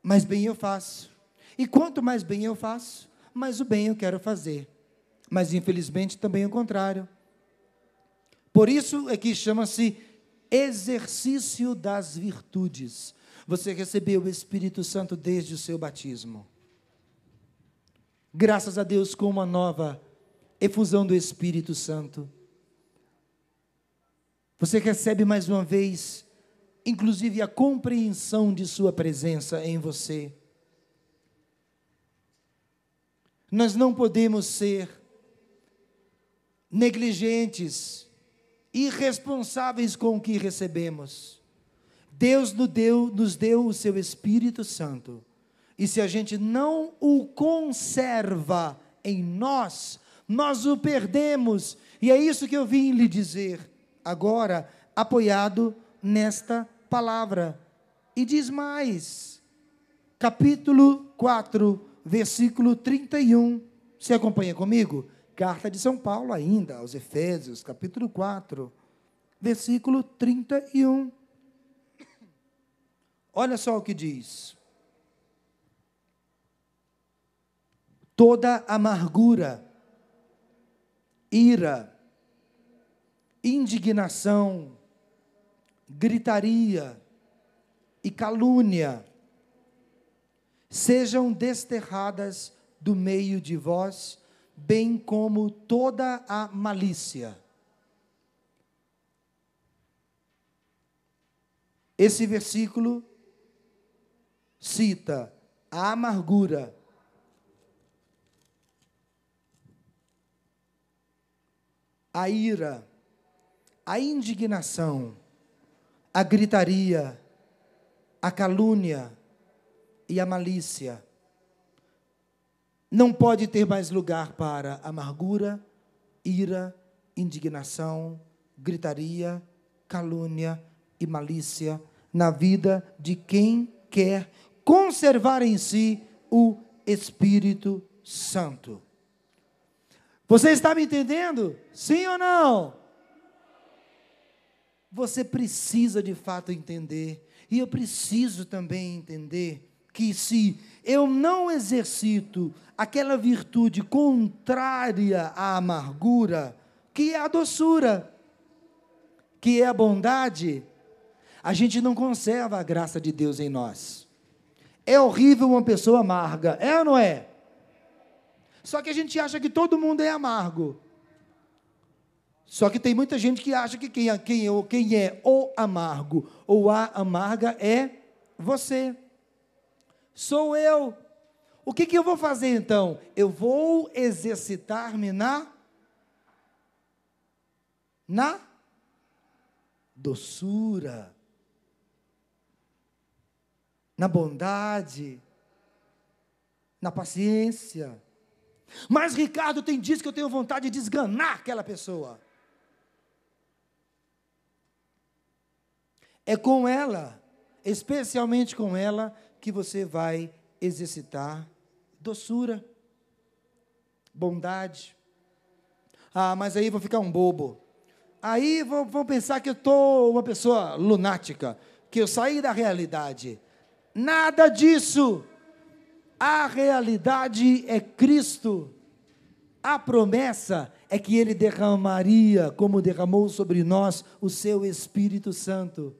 [0.02, 1.10] mais bem eu faço.
[1.56, 4.68] E quanto mais bem eu faço, mais o bem eu quero fazer.
[5.28, 7.08] Mas infelizmente também é o contrário.
[8.52, 9.96] Por isso é que chama-se
[10.50, 13.14] exercício das virtudes.
[13.46, 16.46] Você recebeu o Espírito Santo desde o seu batismo.
[18.32, 20.00] Graças a Deus, com uma nova
[20.60, 22.28] efusão do Espírito Santo.
[24.58, 26.26] Você recebe mais uma vez,
[26.84, 30.32] inclusive, a compreensão de Sua presença em você.
[33.50, 34.90] Nós não podemos ser
[36.70, 38.07] negligentes,
[38.84, 41.40] irresponsáveis com o que recebemos.
[42.12, 45.24] Deus nos deu, nos deu o seu Espírito Santo.
[45.78, 51.78] E se a gente não o conserva em nós, nós o perdemos.
[52.02, 53.60] E é isso que eu vim lhe dizer
[54.04, 57.58] agora, apoiado nesta palavra.
[58.16, 59.40] E diz mais,
[60.18, 63.60] capítulo 4, versículo 31.
[63.98, 65.08] Você acompanha comigo?
[65.38, 68.72] Carta de São Paulo, ainda, aos Efésios, capítulo 4,
[69.40, 71.12] versículo 31.
[73.32, 74.56] Olha só o que diz.
[78.16, 79.64] Toda amargura,
[81.30, 81.96] ira,
[83.44, 84.76] indignação,
[85.88, 87.00] gritaria
[88.02, 89.06] e calúnia
[90.68, 94.18] sejam desterradas do meio de vós,
[94.66, 97.38] bem como toda a malícia.
[101.96, 103.02] Esse versículo
[104.60, 105.32] cita
[105.70, 106.74] a amargura,
[112.12, 112.86] a ira,
[113.84, 115.16] a indignação,
[116.12, 117.20] a gritaria,
[118.20, 119.16] a calúnia
[120.08, 121.07] e a malícia.
[122.90, 125.64] Não pode ter mais lugar para amargura,
[126.24, 126.74] ira,
[127.16, 128.20] indignação,
[128.56, 129.42] gritaria,
[129.86, 130.62] calúnia
[130.98, 131.80] e malícia
[132.12, 134.30] na vida de quem quer
[134.64, 138.82] conservar em si o Espírito Santo.
[140.26, 141.56] Você está me entendendo?
[141.72, 142.74] Sim ou não?
[144.90, 149.68] Você precisa de fato entender, e eu preciso também entender
[149.98, 156.56] que se eu não exercito aquela virtude contrária à amargura,
[156.94, 158.14] que é a doçura,
[159.40, 160.62] que é a bondade,
[161.42, 164.06] a gente não conserva a graça de Deus em nós.
[164.86, 167.26] É horrível uma pessoa amarga, é ou não é?
[168.62, 170.80] Só que a gente acha que todo mundo é amargo.
[172.46, 174.18] Só que tem muita gente que acha que quem, é, é,
[174.68, 177.90] quem é o amargo ou a amarga é
[178.38, 178.94] você.
[180.18, 180.98] Sou eu.
[181.64, 183.00] O que, que eu vou fazer então?
[183.14, 185.46] Eu vou exercitar-me na
[188.08, 188.40] na
[189.94, 191.14] doçura
[193.96, 195.22] na bondade,
[196.80, 198.02] na paciência.
[198.88, 202.20] Mas Ricardo tem dito que eu tenho vontade de esganar aquela pessoa.
[206.26, 207.22] É com ela,
[207.64, 211.48] especialmente com ela, que você vai exercitar
[212.00, 212.64] doçura,
[214.12, 214.96] bondade.
[216.14, 217.60] Ah, mas aí vou ficar um bobo.
[218.20, 221.56] Aí vão, vão pensar que eu estou uma pessoa lunática,
[221.90, 223.40] que eu saí da realidade.
[223.94, 225.24] Nada disso.
[226.18, 228.74] A realidade é Cristo.
[229.62, 235.94] A promessa é que ele derramaria, como derramou sobre nós, o seu Espírito Santo.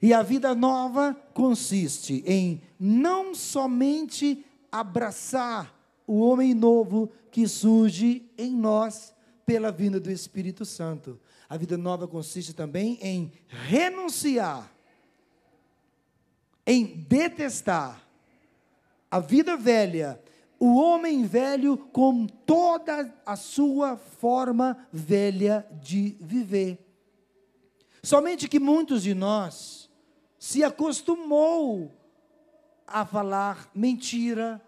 [0.00, 5.74] E a vida nova consiste em não somente abraçar
[6.06, 11.20] o homem novo que surge em nós pela vinda do Espírito Santo.
[11.48, 14.72] A vida nova consiste também em renunciar
[16.70, 18.06] em detestar
[19.10, 20.22] a vida velha,
[20.56, 26.78] o homem velho com toda a sua forma velha de viver.
[28.04, 29.89] Somente que muitos de nós
[30.40, 31.92] se acostumou
[32.86, 34.58] a falar mentira,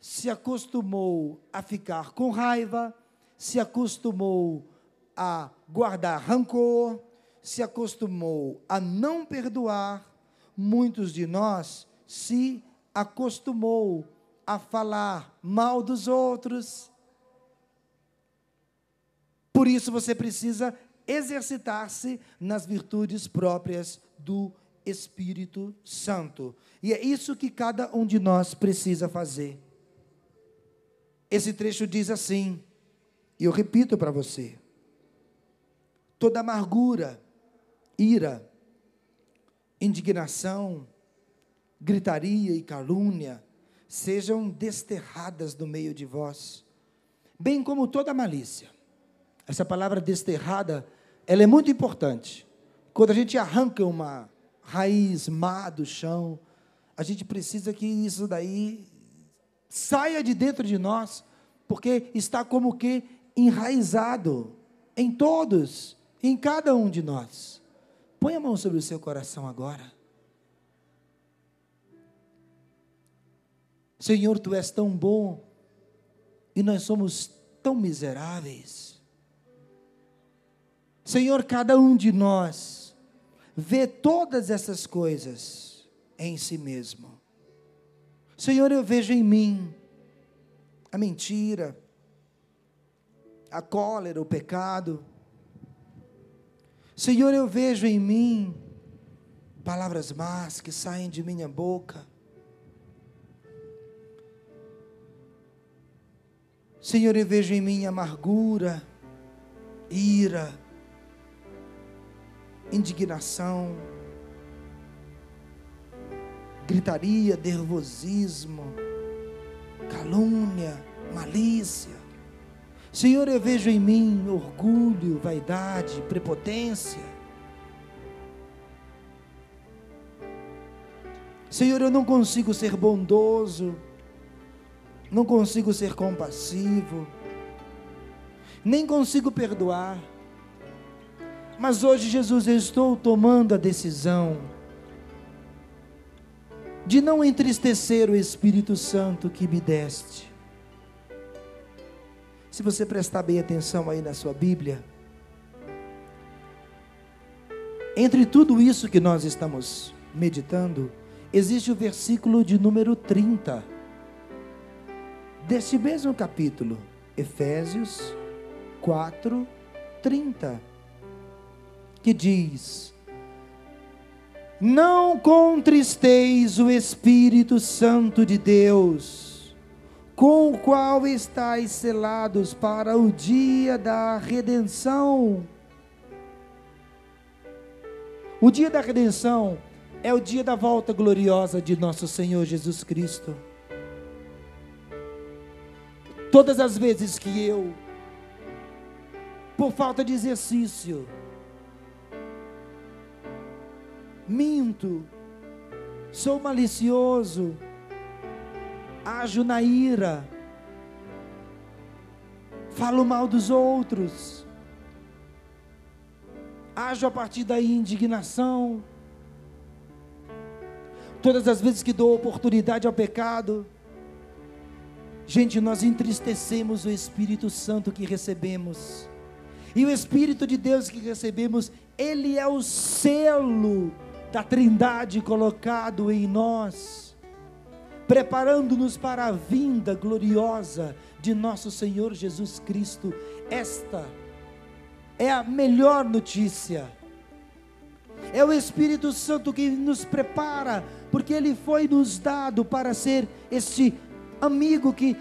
[0.00, 2.94] se acostumou a ficar com raiva,
[3.36, 4.66] se acostumou
[5.14, 6.98] a guardar rancor,
[7.42, 10.10] se acostumou a não perdoar,
[10.56, 12.64] muitos de nós se
[12.94, 14.08] acostumou
[14.46, 16.90] a falar mal dos outros.
[19.52, 20.74] Por isso você precisa
[21.06, 24.50] exercitar-se nas virtudes próprias do
[24.88, 26.54] Espírito Santo.
[26.82, 29.58] E é isso que cada um de nós precisa fazer.
[31.30, 32.62] Esse trecho diz assim,
[33.38, 34.58] e eu repito para você:
[36.18, 37.20] toda amargura,
[37.98, 38.48] ira,
[39.80, 40.86] indignação,
[41.80, 43.42] gritaria e calúnia
[43.86, 46.64] sejam desterradas do meio de vós,
[47.38, 48.68] bem como toda malícia.
[49.46, 50.86] Essa palavra desterrada,
[51.26, 52.46] ela é muito importante.
[52.92, 54.28] Quando a gente arranca uma
[54.68, 56.38] raiz má do chão,
[56.94, 58.86] a gente precisa que isso daí
[59.66, 61.24] saia de dentro de nós,
[61.66, 63.02] porque está como que
[63.34, 64.54] enraizado
[64.94, 67.62] em todos, em cada um de nós.
[68.20, 69.90] Põe a mão sobre o seu coração agora.
[73.98, 75.42] Senhor, tu és tão bom
[76.54, 77.30] e nós somos
[77.62, 79.00] tão miseráveis.
[81.04, 82.87] Senhor, cada um de nós
[83.60, 85.84] vê todas essas coisas
[86.16, 87.20] em si mesmo.
[88.36, 89.74] Senhor, eu vejo em mim
[90.92, 91.76] a mentira,
[93.50, 95.04] a cólera, o pecado.
[96.94, 98.54] Senhor, eu vejo em mim
[99.64, 102.06] palavras más que saem de minha boca.
[106.80, 108.86] Senhor, eu vejo em mim amargura,
[109.90, 110.56] ira,
[112.72, 113.76] indignação,
[116.66, 118.74] gritaria, nervosismo,
[119.90, 120.76] calúnia,
[121.14, 121.96] malícia.
[122.92, 127.00] Senhor, eu vejo em mim orgulho, vaidade, prepotência.
[131.50, 133.74] Senhor, eu não consigo ser bondoso,
[135.10, 137.06] não consigo ser compassivo,
[138.62, 139.98] nem consigo perdoar.
[141.58, 144.38] Mas hoje, Jesus, eu estou tomando a decisão
[146.86, 150.32] de não entristecer o Espírito Santo que me deste.
[152.50, 154.82] Se você prestar bem atenção aí na sua Bíblia,
[157.96, 160.90] entre tudo isso que nós estamos meditando,
[161.32, 163.64] existe o versículo de número 30
[165.48, 166.78] deste mesmo capítulo,
[167.16, 168.14] Efésios
[168.80, 169.46] 4,
[170.02, 170.60] 30,
[172.02, 172.94] que diz:
[174.60, 179.56] Não contristeis o Espírito Santo de Deus,
[180.14, 185.46] com o qual estáis selados para o dia da redenção.
[188.40, 189.58] O dia da redenção
[190.02, 193.34] é o dia da volta gloriosa de nosso Senhor Jesus Cristo.
[196.30, 197.72] Todas as vezes que eu,
[199.56, 201.08] por falta de exercício,
[204.28, 205.04] minto,
[206.12, 207.56] sou malicioso,
[209.04, 210.24] ajo na ira,
[212.70, 214.46] falo mal dos outros,
[216.76, 218.82] ajo a partir da indignação.
[221.20, 223.66] Todas as vezes que dou oportunidade ao pecado,
[225.28, 229.06] Gente, nós entristecemos o Espírito Santo que recebemos.
[229.76, 233.92] E o Espírito de Deus que recebemos, ele é o selo
[234.30, 237.16] da Trindade colocado em nós,
[238.06, 243.12] preparando-nos para a vinda gloriosa de nosso Senhor Jesus Cristo.
[243.50, 244.04] Esta
[245.18, 246.90] é a melhor notícia.
[248.32, 253.94] É o Espírito Santo que nos prepara, porque ele foi nos dado para ser este
[254.40, 255.16] amigo que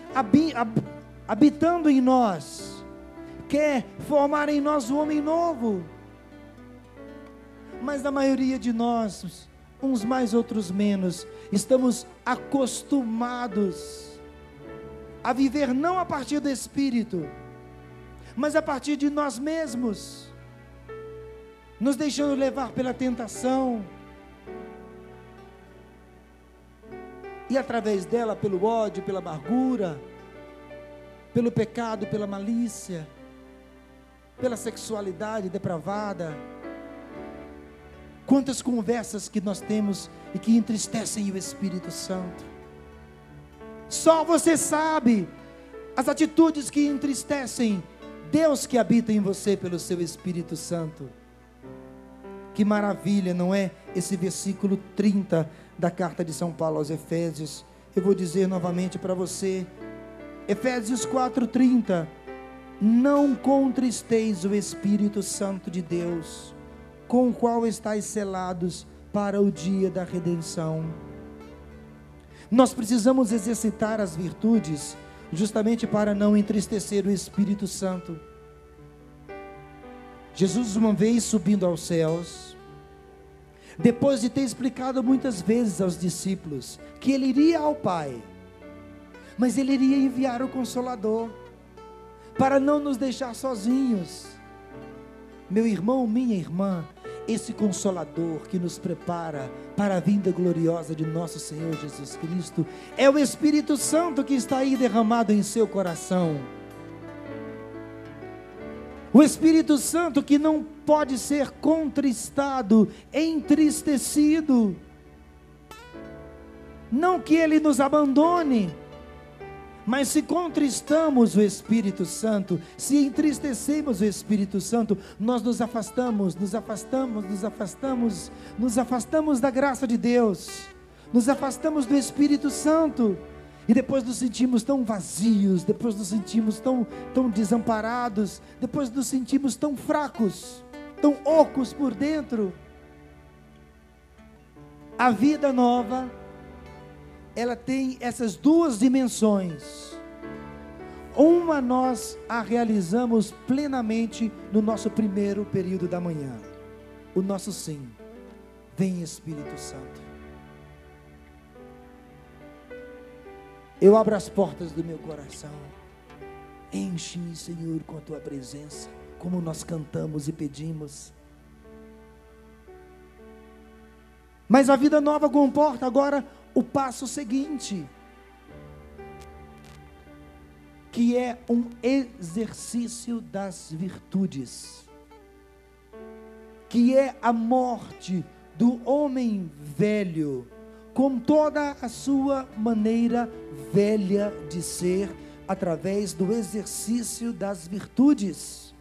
[1.27, 2.83] habitando em nós,
[3.47, 5.83] quer formar em nós um homem novo.
[7.81, 9.47] Mas a maioria de nós,
[9.81, 14.19] uns mais, outros menos, estamos acostumados
[15.23, 17.29] a viver não a partir do Espírito,
[18.35, 20.31] mas a partir de nós mesmos,
[21.79, 23.83] nos deixando levar pela tentação,
[27.49, 29.99] e através dela pelo ódio, pela amargura,
[31.33, 33.07] pelo pecado, pela malícia,
[34.39, 36.35] pela sexualidade depravada.
[38.27, 42.45] Quantas conversas que nós temos e que entristecem o Espírito Santo.
[43.89, 45.27] Só você sabe
[45.95, 47.81] as atitudes que entristecem
[48.31, 51.09] Deus que habita em você pelo seu Espírito Santo.
[52.53, 53.71] Que maravilha, não é?
[53.95, 57.65] Esse versículo 30 da carta de São Paulo aos Efésios.
[57.95, 59.65] Eu vou dizer novamente para você.
[60.47, 62.07] Efésios 4:30.
[62.81, 66.53] Não contristeis o Espírito Santo de Deus,
[67.07, 70.85] com o qual estáis selados para o dia da redenção.
[72.49, 74.95] Nós precisamos exercitar as virtudes
[75.31, 78.19] justamente para não entristecer o Espírito Santo.
[80.33, 82.55] Jesus, uma vez subindo aos céus,
[83.77, 88.21] depois de ter explicado muitas vezes aos discípulos que ele iria ao Pai,
[89.37, 91.29] mas ele iria enviar o Consolador
[92.37, 94.27] para não nos deixar sozinhos.
[95.49, 96.85] Meu irmão, minha irmã,
[97.27, 102.65] esse consolador que nos prepara para a vinda gloriosa de nosso Senhor Jesus Cristo
[102.97, 106.39] é o Espírito Santo que está aí derramado em seu coração.
[109.13, 114.75] O Espírito Santo que não pode ser contristado, entristecido.
[116.91, 118.73] Não que ele nos abandone,
[119.87, 126.53] mas se contristamos o Espírito Santo, se entristecemos o Espírito Santo, nós nos afastamos, nos
[126.53, 130.67] afastamos, nos afastamos, nos afastamos da graça de Deus,
[131.13, 133.17] nos afastamos do Espírito Santo.
[133.65, 139.55] E depois nos sentimos tão vazios, depois nos sentimos tão, tão desamparados, depois nos sentimos
[139.55, 140.65] tão fracos,
[141.01, 142.53] tão ocos por dentro.
[144.97, 146.09] A vida nova
[147.37, 149.95] ela tem essas duas dimensões.
[151.15, 156.35] Uma nós a realizamos plenamente no nosso primeiro período da manhã.
[157.13, 157.87] O nosso sim.
[158.75, 160.01] Vem Espírito Santo.
[163.79, 165.53] Eu abro as portas do meu coração.
[166.73, 171.13] Enche-me, Senhor, com a tua presença, como nós cantamos e pedimos.
[174.49, 176.25] Mas a vida nova comporta agora
[176.57, 177.85] o passo seguinte,
[180.91, 184.89] que é um exercício das virtudes,
[186.67, 188.25] que é a morte
[188.57, 190.47] do homem velho,
[190.95, 193.31] com toda a sua maneira
[193.71, 195.15] velha de ser,
[195.47, 198.73] através do exercício das virtudes.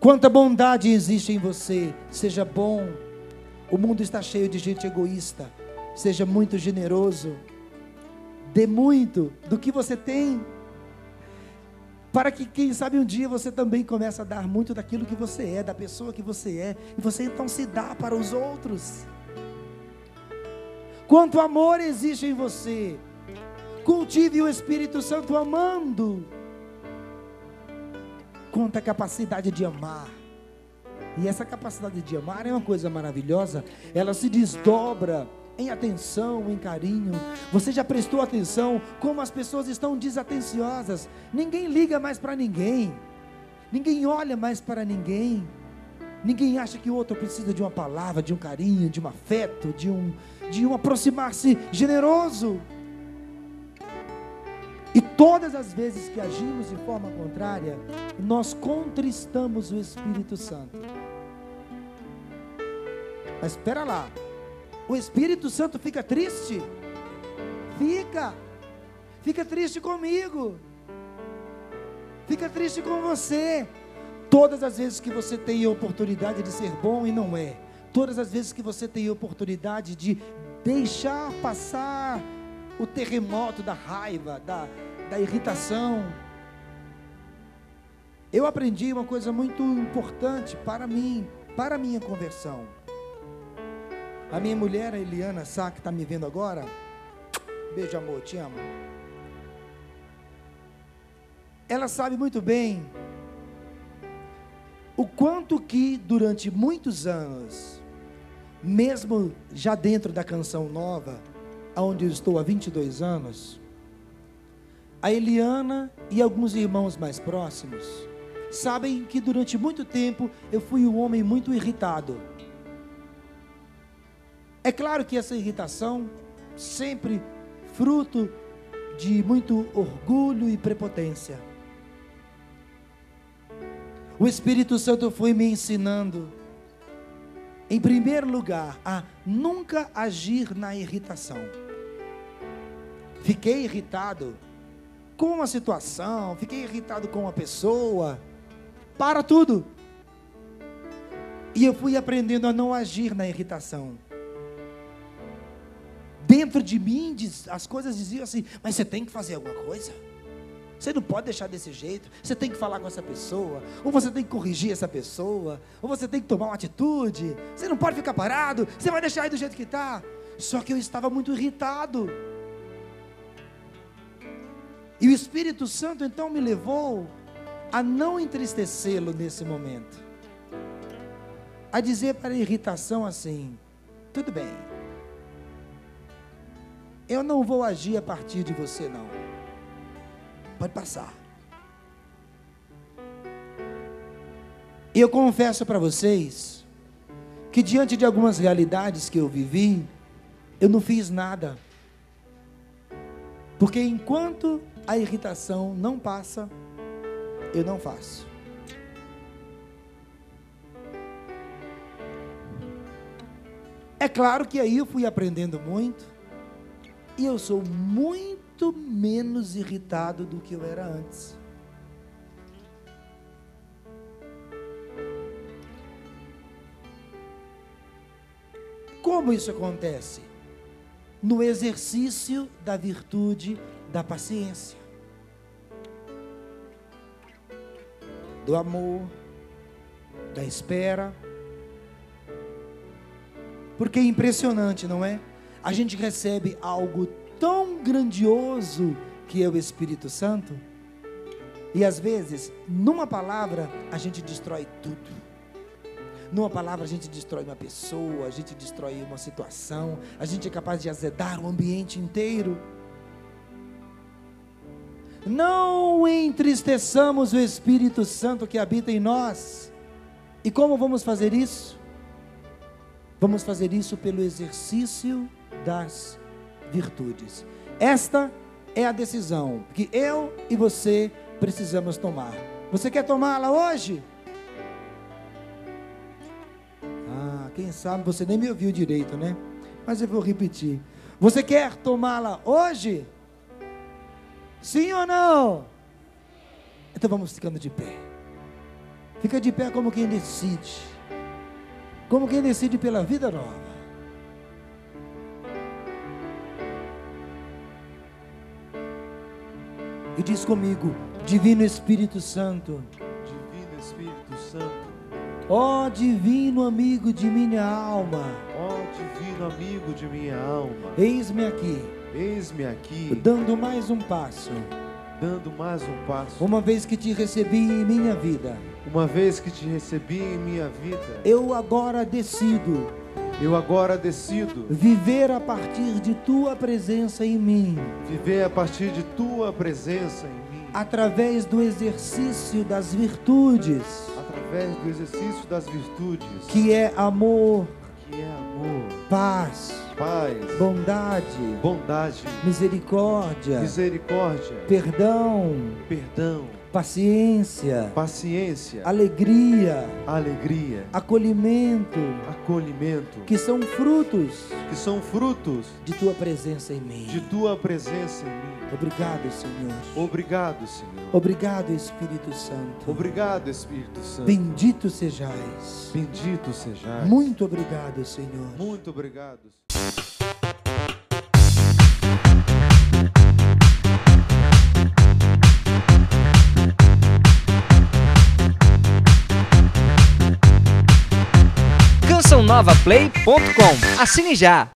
[0.00, 2.88] Quanta bondade existe em você, seja bom.
[3.70, 5.52] O mundo está cheio de gente egoísta,
[5.98, 7.34] Seja muito generoso.
[8.54, 10.40] Dê muito do que você tem.
[12.12, 15.56] Para que, quem sabe, um dia você também comece a dar muito daquilo que você
[15.56, 16.76] é, da pessoa que você é.
[16.96, 19.04] E você então se dá para os outros.
[21.08, 22.96] Quanto amor existe em você.
[23.84, 26.24] Cultive o Espírito Santo amando.
[28.52, 30.08] Quanta capacidade de amar.
[31.20, 33.64] E essa capacidade de amar é uma coisa maravilhosa.
[33.92, 35.26] Ela se desdobra
[35.58, 37.12] em atenção, em carinho.
[37.52, 41.08] Você já prestou atenção como as pessoas estão desatenciosas?
[41.34, 42.94] Ninguém liga mais para ninguém.
[43.70, 45.46] Ninguém olha mais para ninguém.
[46.24, 49.72] Ninguém acha que o outro precisa de uma palavra, de um carinho, de um afeto,
[49.76, 50.12] de um
[50.50, 52.60] de um aproximar-se generoso.
[54.94, 57.76] E todas as vezes que agimos de forma contrária,
[58.18, 60.78] nós contristamos o Espírito Santo.
[63.40, 64.08] Mas espera lá,
[64.88, 66.62] o Espírito Santo fica triste?
[67.78, 68.34] Fica.
[69.22, 70.58] Fica triste comigo.
[72.26, 73.68] Fica triste com você.
[74.30, 77.56] Todas as vezes que você tem a oportunidade de ser bom e não é.
[77.92, 80.18] Todas as vezes que você tem a oportunidade de
[80.64, 82.20] deixar passar
[82.78, 84.66] o terremoto da raiva, da,
[85.10, 86.04] da irritação.
[88.32, 91.26] Eu aprendi uma coisa muito importante para mim,
[91.56, 92.77] para a minha conversão.
[94.30, 96.62] A minha mulher, a Eliana Sá, que está me vendo agora.
[97.74, 98.56] Beijo, amor, te amo.
[101.66, 102.84] Ela sabe muito bem
[104.94, 107.80] o quanto que durante muitos anos,
[108.62, 111.18] mesmo já dentro da canção nova,
[111.74, 113.58] onde eu estou há 22 anos,
[115.00, 117.86] a Eliana e alguns irmãos mais próximos
[118.50, 122.20] sabem que durante muito tempo eu fui um homem muito irritado
[124.68, 126.10] é claro que essa irritação,
[126.54, 127.22] sempre
[127.72, 128.30] fruto
[128.98, 131.40] de muito orgulho e prepotência.
[134.18, 136.30] O Espírito Santo foi me ensinando,
[137.70, 141.38] em primeiro lugar, a nunca agir na irritação.
[143.22, 144.36] Fiquei irritado
[145.16, 148.20] com uma situação, fiquei irritado com uma pessoa,
[148.98, 149.64] para tudo.
[151.54, 153.96] E eu fui aprendendo a não agir na irritação.
[156.28, 157.16] Dentro de mim,
[157.48, 159.90] as coisas diziam assim: mas você tem que fazer alguma coisa.
[160.78, 162.10] Você não pode deixar desse jeito.
[162.22, 163.62] Você tem que falar com essa pessoa.
[163.82, 165.58] Ou você tem que corrigir essa pessoa.
[165.80, 167.34] Ou você tem que tomar uma atitude.
[167.56, 168.68] Você não pode ficar parado.
[168.78, 170.02] Você vai deixar aí do jeito que está.
[170.38, 172.08] Só que eu estava muito irritado.
[175.00, 177.08] E o Espírito Santo então me levou
[177.72, 179.98] a não entristecê-lo nesse momento.
[181.72, 183.58] A dizer para a irritação assim:
[184.12, 184.77] tudo bem.
[187.08, 189.06] Eu não vou agir a partir de você, não.
[190.58, 191.14] Pode passar.
[194.94, 196.66] E eu confesso para vocês
[197.50, 199.86] que diante de algumas realidades que eu vivi,
[200.60, 201.56] eu não fiz nada.
[203.58, 206.48] Porque enquanto a irritação não passa,
[207.54, 208.26] eu não faço.
[214.00, 216.04] É claro que aí eu fui aprendendo muito,
[217.18, 221.36] e eu sou muito menos irritado do que eu era antes.
[229.02, 230.20] Como isso acontece?
[231.20, 233.60] No exercício da virtude
[233.92, 234.78] da paciência,
[238.46, 239.02] do amor,
[240.34, 241.12] da espera.
[243.76, 245.18] Porque é impressionante, não é?
[245.68, 247.04] A gente recebe algo
[247.38, 248.96] tão grandioso
[249.26, 250.58] que é o Espírito Santo,
[251.74, 254.96] e às vezes, numa palavra, a gente destrói tudo.
[256.32, 260.50] Numa palavra, a gente destrói uma pessoa, a gente destrói uma situação, a gente é
[260.50, 262.58] capaz de azedar o ambiente inteiro.
[265.26, 269.70] Não entristeçamos o Espírito Santo que habita em nós.
[270.42, 271.78] E como vamos fazer isso?
[273.20, 275.28] Vamos fazer isso pelo exercício
[275.64, 276.18] das
[276.70, 277.44] virtudes.
[277.80, 278.30] Esta
[278.74, 282.34] é a decisão que eu e você precisamos tomar.
[282.70, 284.02] Você quer tomá-la hoje?
[287.08, 289.36] Ah, quem sabe você nem me ouviu direito, né?
[289.86, 290.80] Mas eu vou repetir.
[291.18, 293.06] Você quer tomá-la hoje?
[294.60, 295.64] Sim ou não?
[296.94, 297.96] Então vamos ficando de pé.
[299.20, 300.78] Fica de pé como quem decide.
[302.08, 303.77] Como quem decide pela vida nova.
[310.18, 310.92] E diz comigo,
[311.24, 312.82] Divino Espírito Santo.
[313.24, 314.88] Divino Espírito Santo.
[315.48, 318.24] Ó oh, divino amigo de minha alma.
[318.58, 320.90] Ó oh, divino amigo de minha alma.
[320.98, 321.80] Eis-me aqui.
[322.12, 323.14] Eis-me aqui.
[323.22, 324.50] Dando mais um passo.
[325.20, 326.44] Dando mais um passo.
[326.44, 328.56] Uma vez que te recebi em minha vida.
[328.90, 331.20] Uma vez que te recebi em minha vida.
[331.24, 332.88] Eu agora decido
[333.40, 337.78] eu agora decido viver a partir de tua presença em mim.
[338.08, 340.66] Viver a partir de tua presença em mim.
[340.74, 344.10] Através do exercício das virtudes.
[344.18, 346.26] Através do exercício das virtudes.
[346.48, 347.68] Que é amor.
[348.10, 348.88] Que é amor.
[349.08, 349.72] Paz.
[349.96, 350.36] Paz.
[350.58, 351.58] Bondade.
[351.62, 352.24] Bondade.
[352.42, 353.60] Misericórdia.
[353.60, 354.56] Misericórdia.
[354.66, 355.54] Perdão.
[355.88, 361.98] Perdão paciência, paciência, alegria, alegria, acolhimento,
[362.28, 367.06] acolhimento, que são frutos, que são frutos de tua presença em mim.
[367.06, 368.72] De tua presença em mim.
[368.72, 370.04] Obrigado, Senhor.
[370.04, 370.92] Obrigado, Senhor.
[371.12, 372.90] Obrigado, Espírito Santo.
[372.90, 374.26] Obrigado, Espírito Santo.
[374.26, 375.90] Bendito sejais.
[375.92, 377.08] Bendito sejais.
[377.08, 378.46] Muito obrigado, Senhor.
[378.58, 379.48] Muito obrigado.
[392.38, 394.02] cançãonovaplay.com.
[394.02, 394.66] Assine já!